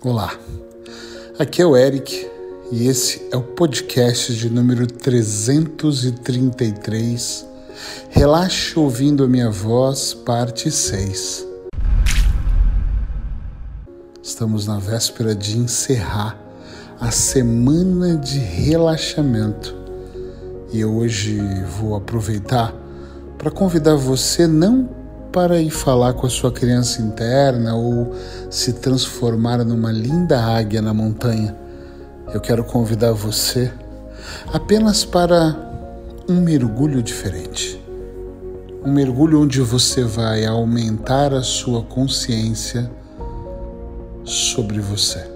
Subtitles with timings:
[0.00, 0.32] Olá,
[1.40, 2.30] aqui é o Eric
[2.70, 7.44] e esse é o podcast de número 333.
[8.08, 11.44] Relaxe ouvindo a minha voz, parte 6.
[14.22, 16.38] Estamos na véspera de encerrar
[17.00, 19.74] a semana de relaxamento
[20.72, 21.40] e hoje
[21.76, 22.72] vou aproveitar
[23.36, 24.97] para convidar você não
[25.32, 28.14] para ir falar com a sua criança interna ou
[28.50, 31.54] se transformar numa linda águia na montanha.
[32.32, 33.72] Eu quero convidar você
[34.52, 35.56] apenas para
[36.28, 37.82] um mergulho diferente.
[38.84, 42.90] Um mergulho onde você vai aumentar a sua consciência
[44.24, 45.26] sobre você.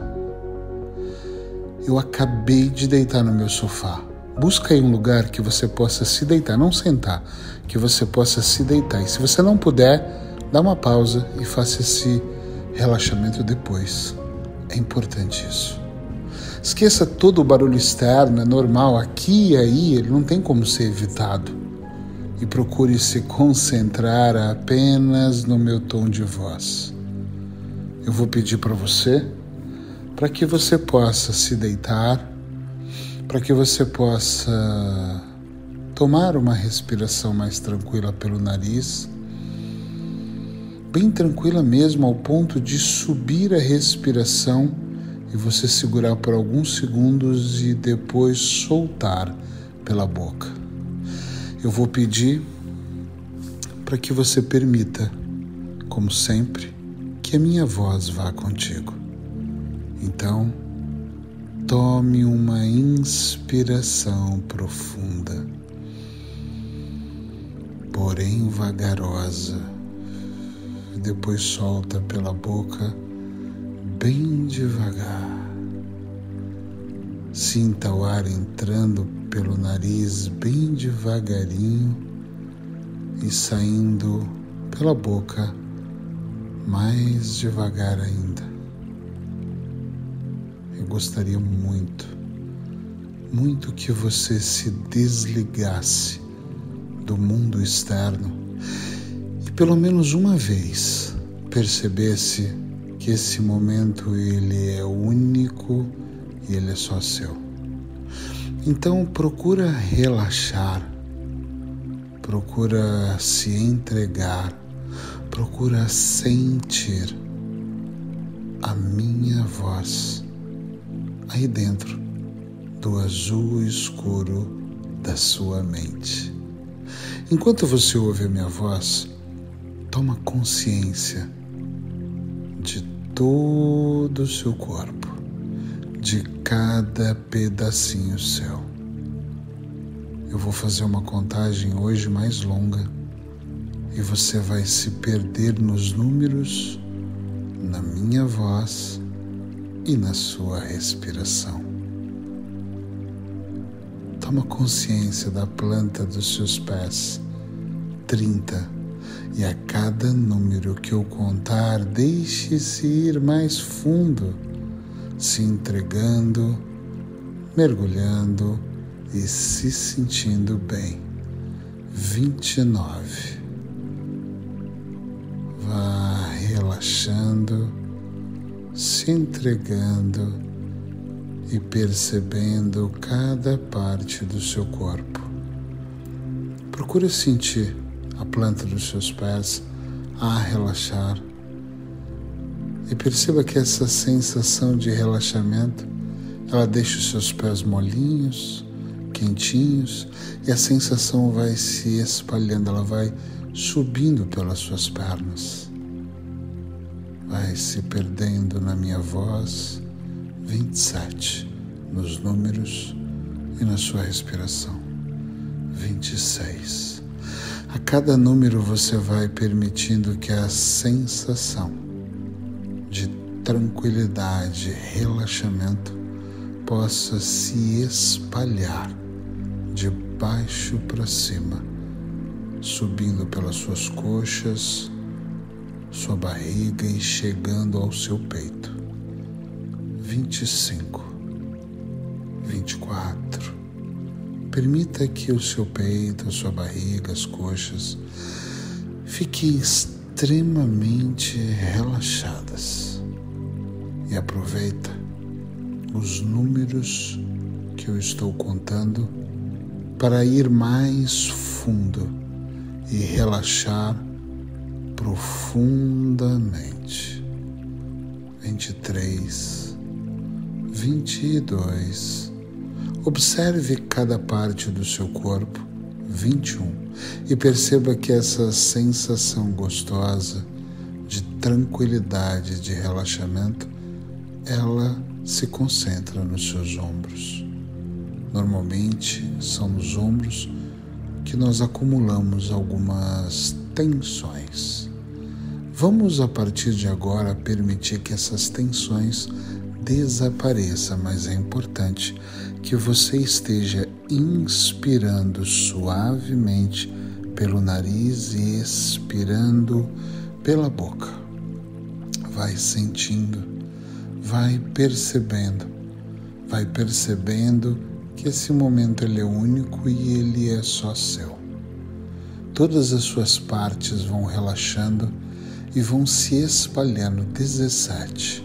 [1.86, 4.11] Eu acabei de deitar no meu sofá.
[4.38, 7.22] Busca aí um lugar que você possa se deitar, não sentar,
[7.68, 9.02] que você possa se deitar.
[9.02, 10.04] E se você não puder,
[10.50, 12.22] dá uma pausa e faça esse
[12.74, 14.16] relaxamento depois.
[14.68, 15.80] É importante isso.
[16.62, 20.84] Esqueça todo o barulho externo, é normal, aqui e aí, ele não tem como ser
[20.84, 21.52] evitado.
[22.40, 26.94] E procure se concentrar apenas no meu tom de voz.
[28.04, 29.24] Eu vou pedir para você
[30.16, 32.31] para que você possa se deitar,
[33.28, 35.22] para que você possa
[35.94, 39.08] tomar uma respiração mais tranquila pelo nariz,
[40.92, 44.74] bem tranquila mesmo, ao ponto de subir a respiração
[45.32, 49.34] e você segurar por alguns segundos e depois soltar
[49.84, 50.48] pela boca.
[51.64, 52.42] Eu vou pedir
[53.84, 55.10] para que você permita,
[55.88, 56.74] como sempre,
[57.22, 58.94] que a minha voz vá contigo.
[60.02, 60.52] Então,
[61.72, 65.42] tome uma inspiração profunda
[67.90, 69.58] porém vagarosa,
[70.94, 72.94] e depois solta pela boca
[73.98, 75.48] bem devagar.
[77.32, 81.96] Sinta o ar entrando pelo nariz bem devagarinho
[83.22, 84.28] e saindo
[84.76, 85.54] pela boca
[86.66, 88.51] mais devagar ainda.
[90.78, 92.06] Eu gostaria muito,
[93.32, 96.20] muito que você se desligasse
[97.04, 98.32] do mundo externo
[99.46, 101.14] e pelo menos uma vez
[101.50, 102.54] percebesse
[102.98, 105.86] que esse momento ele é único
[106.48, 107.36] e ele é só seu.
[108.66, 110.80] Então procura relaxar,
[112.22, 114.56] procura se entregar,
[115.30, 117.16] procura sentir
[118.62, 120.21] a minha voz
[121.28, 121.98] aí dentro
[122.80, 124.60] do azul escuro
[125.02, 126.32] da sua mente.
[127.30, 129.08] Enquanto você ouve a minha voz,
[129.90, 131.28] toma consciência
[132.60, 132.82] de
[133.14, 135.08] todo o seu corpo,
[136.00, 138.60] de cada pedacinho seu.
[140.30, 142.90] Eu vou fazer uma contagem hoje mais longa
[143.94, 146.80] e você vai se perder nos números,
[147.60, 149.01] na minha voz
[149.84, 151.62] e na sua respiração.
[154.20, 157.20] Toma consciência da planta dos seus pés.
[158.06, 158.70] 30.
[159.34, 164.34] E a cada número que eu contar, deixe-se ir mais fundo,
[165.18, 166.56] se entregando,
[167.56, 168.60] mergulhando
[169.12, 171.00] e se sentindo bem.
[171.92, 173.40] 29.
[175.66, 177.81] Vá relaxando,
[178.74, 180.32] se entregando
[181.50, 185.20] e percebendo cada parte do seu corpo.
[186.70, 187.76] Procure sentir
[188.18, 189.62] a planta dos seus pés
[190.20, 191.18] a relaxar
[192.90, 195.86] e perceba que essa sensação de relaxamento
[196.50, 198.64] ela deixa os seus pés molinhos,
[199.12, 200.06] quentinhos
[200.46, 203.12] e a sensação vai se espalhando, ela vai
[203.54, 205.70] subindo pelas suas pernas,
[207.32, 209.82] vai se perdendo na minha voz
[210.42, 211.50] 27
[211.90, 212.94] nos números
[213.58, 214.78] e na sua respiração.
[215.72, 217.02] 26.
[217.70, 221.72] A cada número você vai permitindo que a sensação
[222.90, 223.08] de
[223.42, 225.98] tranquilidade, relaxamento
[226.66, 228.92] possa se espalhar
[229.72, 231.64] de baixo para cima,
[232.60, 234.92] subindo pelas suas coxas,
[235.92, 238.74] sua barriga e chegando ao seu peito.
[239.98, 241.04] 25,
[242.44, 243.54] 24.
[244.50, 247.98] Permita que o seu peito, a sua barriga, as coxas
[249.04, 252.90] fiquem extremamente relaxadas.
[254.10, 254.90] e aproveita
[255.94, 257.18] os números
[257.78, 259.08] que eu estou contando
[259.98, 262.06] para ir mais fundo
[262.90, 263.96] e relaxar
[265.02, 267.24] profundamente.
[268.40, 269.76] Vinte e três,
[270.70, 272.30] vinte e dois.
[273.04, 275.58] Observe cada parte do seu corpo.
[276.08, 276.70] Vinte e um
[277.28, 280.44] e perceba que essa sensação gostosa
[281.08, 283.66] de tranquilidade, de relaxamento,
[284.46, 287.46] ela se concentra nos seus ombros.
[288.32, 290.48] Normalmente são nos ombros
[291.24, 294.81] que nós acumulamos algumas tensões.
[295.82, 299.26] Vamos a partir de agora permitir que essas tensões
[299.82, 302.14] desapareçam, mas é importante
[302.62, 306.86] que você esteja inspirando suavemente
[307.34, 309.90] pelo nariz e expirando
[310.44, 311.08] pela boca.
[312.30, 313.42] Vai sentindo,
[314.20, 315.66] vai percebendo,
[316.46, 317.76] vai percebendo
[318.14, 321.36] que esse momento ele é único e ele é só seu.
[322.54, 325.21] Todas as suas partes vão relaxando
[325.74, 327.24] e vão se espalhando.
[327.24, 328.44] 17.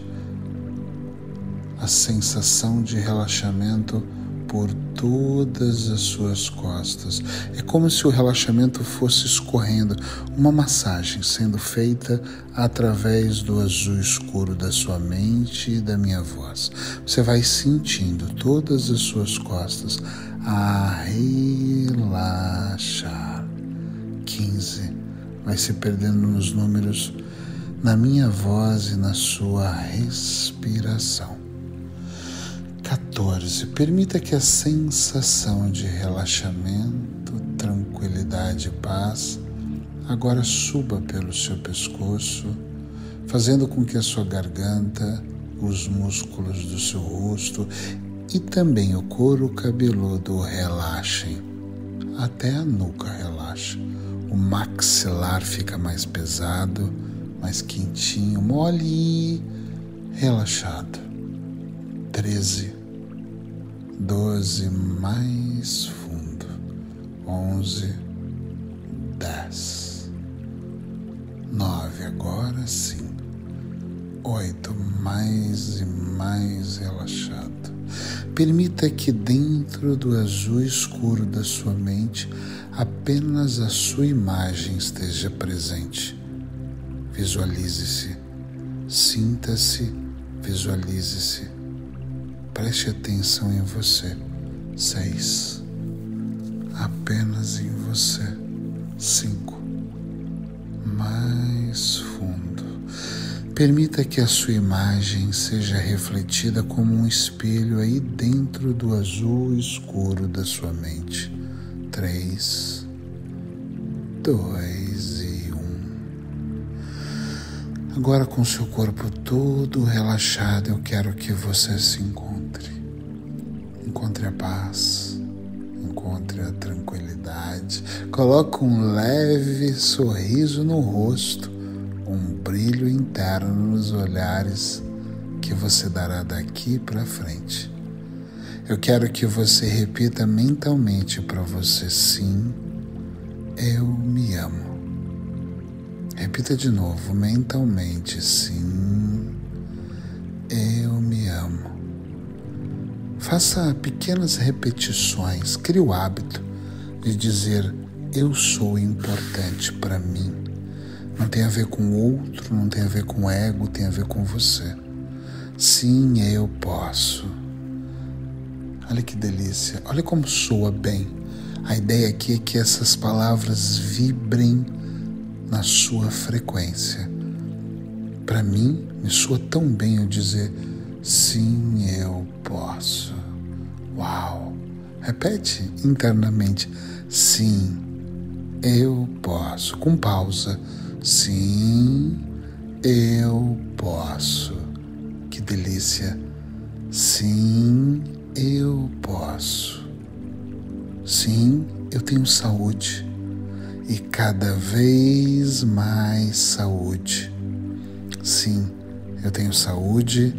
[1.78, 4.02] A sensação de relaxamento
[4.48, 7.22] por todas as suas costas.
[7.56, 9.94] É como se o relaxamento fosse escorrendo,
[10.36, 12.20] uma massagem sendo feita
[12.54, 16.72] através do azul escuro da sua mente e da minha voz.
[17.06, 19.98] Você vai sentindo todas as suas costas
[20.44, 21.04] a
[21.94, 23.46] relaxar.
[24.24, 25.07] 15.
[25.48, 27.10] Vai se perdendo nos números
[27.82, 31.38] na minha voz e na sua respiração.
[32.82, 33.68] 14.
[33.68, 39.40] Permita que a sensação de relaxamento, tranquilidade e paz
[40.06, 42.54] agora suba pelo seu pescoço,
[43.26, 45.24] fazendo com que a sua garganta,
[45.62, 47.66] os músculos do seu rosto
[48.34, 51.38] e também o couro cabeludo relaxem.
[52.18, 53.78] Até a nuca relaxa.
[54.30, 56.92] O maxilar fica mais pesado,
[57.40, 59.42] mais quentinho, mole e
[60.14, 60.98] relaxado.
[62.12, 62.78] 13
[63.98, 66.46] doze mais fundo,
[67.26, 67.92] onze,
[69.18, 70.08] dez,
[71.52, 73.10] nove, agora sim,
[74.22, 77.48] oito, mais e mais relaxado.
[78.36, 82.30] Permita que dentro do azul escuro da sua mente
[82.78, 86.18] apenas a sua imagem esteja presente.
[87.12, 88.16] Visualize-se,
[88.88, 89.92] sinta-se,
[90.42, 91.58] visualize-se
[92.58, 94.16] Preste atenção em você.
[94.76, 95.62] Seis.
[96.74, 98.36] Apenas em você.
[98.98, 99.62] Cinco.
[100.84, 102.64] Mais fundo.
[103.54, 110.26] Permita que a sua imagem seja refletida como um espelho aí dentro do azul escuro
[110.26, 111.37] da sua mente.
[111.98, 112.86] Três.
[114.22, 115.80] Dois e um.
[117.96, 122.70] Agora, com seu corpo todo relaxado, eu quero que você se encontre
[123.84, 125.20] encontre a paz,
[125.76, 127.82] encontre a tranquilidade.
[128.12, 131.50] Coloque um leve sorriso no rosto,
[132.06, 134.80] um brilho interno nos olhares
[135.42, 137.76] que você dará daqui para frente.
[138.68, 142.52] Eu quero que você repita mentalmente para você: sim,
[143.56, 144.78] eu me amo.
[146.14, 149.34] Repita de novo mentalmente: sim,
[150.50, 151.70] eu me amo.
[153.18, 156.44] Faça pequenas repetições, crie o hábito
[157.00, 157.74] de dizer:
[158.14, 160.30] Eu sou importante para mim.
[161.18, 164.04] Não tem a ver com outro, não tem a ver com ego, tem a ver
[164.04, 164.76] com você.
[165.56, 167.47] Sim, eu posso.
[168.90, 171.06] Olha que delícia, olha como soa bem.
[171.64, 174.64] A ideia aqui é que essas palavras vibrem
[175.50, 177.06] na sua frequência.
[178.24, 180.50] Para mim, me soa tão bem eu dizer:
[181.02, 183.14] sim, eu posso.
[183.94, 184.54] Uau!
[185.02, 186.70] Repete internamente.
[187.10, 187.78] Sim,
[188.62, 189.76] eu posso.
[189.76, 190.58] Com pausa.
[191.02, 192.18] Sim,
[192.82, 194.56] eu posso.
[195.30, 196.18] Que delícia.
[196.90, 198.17] Sim, eu
[199.02, 199.84] posso.
[201.04, 203.04] Sim, eu tenho saúde
[203.88, 207.32] e cada vez mais saúde.
[208.22, 208.70] Sim,
[209.24, 210.34] eu tenho saúde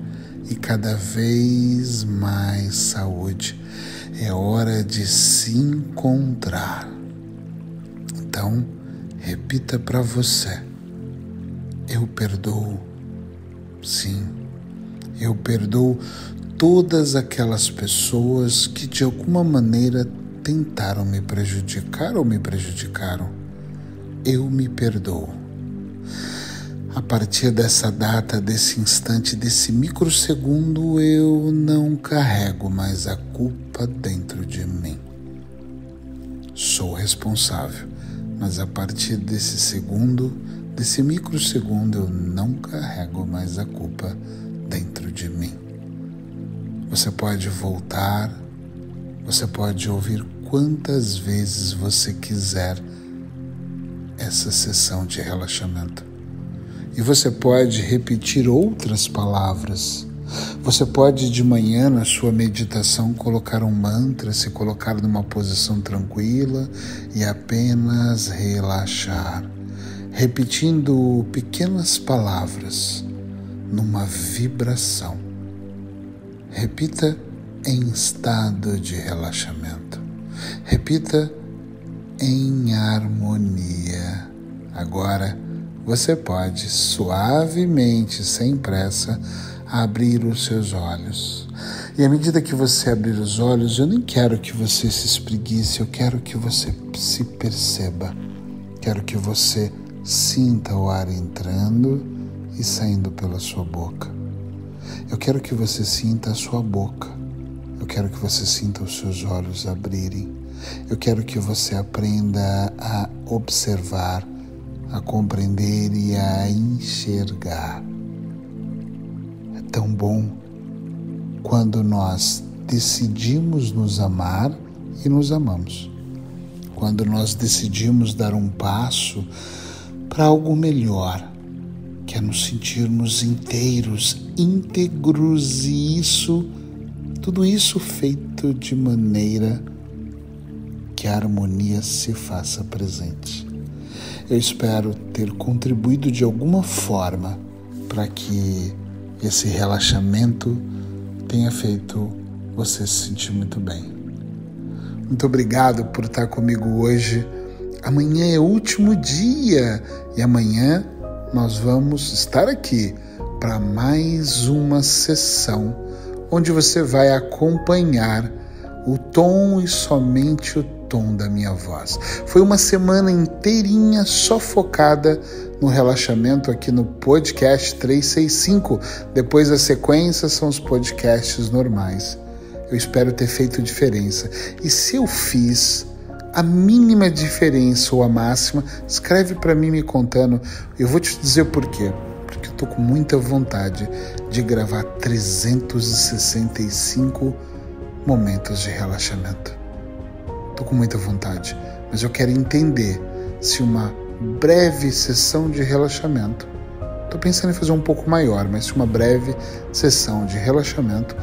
[0.49, 3.59] e cada vez mais saúde.
[4.21, 6.89] É hora de se encontrar.
[8.21, 8.65] Então,
[9.19, 10.61] repita para você:
[11.89, 12.79] Eu perdoo.
[13.81, 14.25] Sim,
[15.19, 15.99] Eu perdoo
[16.59, 20.05] todas aquelas pessoas que de alguma maneira
[20.43, 23.29] tentaram me prejudicar ou me prejudicaram.
[24.25, 25.29] Eu me perdoo.
[26.93, 34.45] A partir dessa data, desse instante, desse microsegundo, eu não carrego mais a culpa dentro
[34.45, 34.99] de mim.
[36.53, 37.87] Sou responsável,
[38.37, 40.29] mas a partir desse segundo,
[40.75, 44.13] desse microsegundo, eu não carrego mais a culpa
[44.67, 45.68] dentro de mim.
[46.89, 48.33] Você pode voltar,
[49.23, 52.81] você pode ouvir quantas vezes você quiser
[54.17, 56.03] essa sessão de relaxamento.
[56.97, 60.07] E você pode repetir outras palavras.
[60.63, 66.67] Você pode de manhã na sua meditação colocar um mantra, se colocar numa posição tranquila
[67.13, 69.43] e apenas relaxar,
[70.11, 73.05] repetindo pequenas palavras
[73.71, 75.28] numa vibração.
[76.51, 77.15] Repita
[77.65, 80.01] em estado de relaxamento.
[80.63, 81.31] Repita
[82.19, 84.29] em harmonia.
[84.73, 85.37] Agora
[85.85, 89.19] você pode suavemente, sem pressa,
[89.67, 91.47] abrir os seus olhos.
[91.97, 95.81] E à medida que você abrir os olhos, eu nem quero que você se espreguice,
[95.81, 98.15] eu quero que você se perceba.
[98.81, 99.71] Quero que você
[100.03, 102.03] sinta o ar entrando
[102.57, 104.09] e saindo pela sua boca.
[105.09, 107.09] Eu quero que você sinta a sua boca.
[107.79, 110.31] Eu quero que você sinta os seus olhos abrirem.
[110.87, 114.23] Eu quero que você aprenda a observar,
[114.91, 117.83] a compreender e a enxergar.
[119.57, 120.29] É tão bom
[121.41, 124.55] quando nós decidimos nos amar
[125.03, 125.89] e nos amamos.
[126.75, 129.25] Quando nós decidimos dar um passo
[130.07, 131.28] para algo melhor,
[132.09, 136.43] que é nos sentirmos inteiros, íntegros e isso,
[137.21, 139.61] tudo isso feito de maneira
[140.95, 143.47] que a harmonia se faça presente.
[144.27, 147.37] Eu espero ter contribuído de alguma forma
[147.87, 148.73] para que
[149.21, 150.57] esse relaxamento
[151.27, 152.09] tenha feito
[152.55, 153.83] você se sentir muito bem.
[155.05, 157.23] Muito obrigado por estar comigo hoje.
[157.83, 159.83] Amanhã é o último dia
[160.17, 160.83] e amanhã
[161.33, 162.95] nós vamos estar aqui
[163.39, 165.75] para mais uma sessão
[166.31, 168.31] onde você vai acompanhar
[168.85, 171.99] o tom e somente o tom da minha voz.
[172.25, 175.19] Foi uma semana inteirinha só focada
[175.61, 178.79] no relaxamento aqui no podcast 365.
[179.13, 182.17] Depois a sequência são os podcasts normais.
[182.71, 184.29] Eu espero ter feito diferença.
[184.63, 185.85] E se eu fiz
[186.39, 190.39] a mínima diferença ou a máxima, escreve para mim me contando.
[190.79, 191.91] Eu vou te dizer por quê.
[192.25, 193.89] Porque eu tô com muita vontade
[194.31, 197.35] de gravar 365
[198.07, 199.53] momentos de relaxamento.
[200.51, 201.57] Estou com muita vontade,
[201.91, 203.01] mas eu quero entender
[203.41, 203.93] se uma
[204.39, 206.47] breve sessão de relaxamento,
[207.03, 209.35] estou pensando em fazer um pouco maior, mas se uma breve
[209.73, 211.17] sessão de relaxamento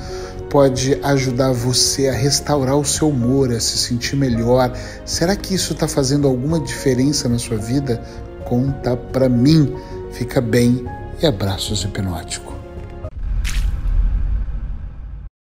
[0.56, 4.72] pode ajudar você a restaurar o seu humor, a se sentir melhor.
[5.04, 8.02] Será que isso está fazendo alguma diferença na sua vida?
[8.42, 9.70] Conta para mim.
[10.12, 10.82] Fica bem
[11.22, 12.55] e abraços hipnótico.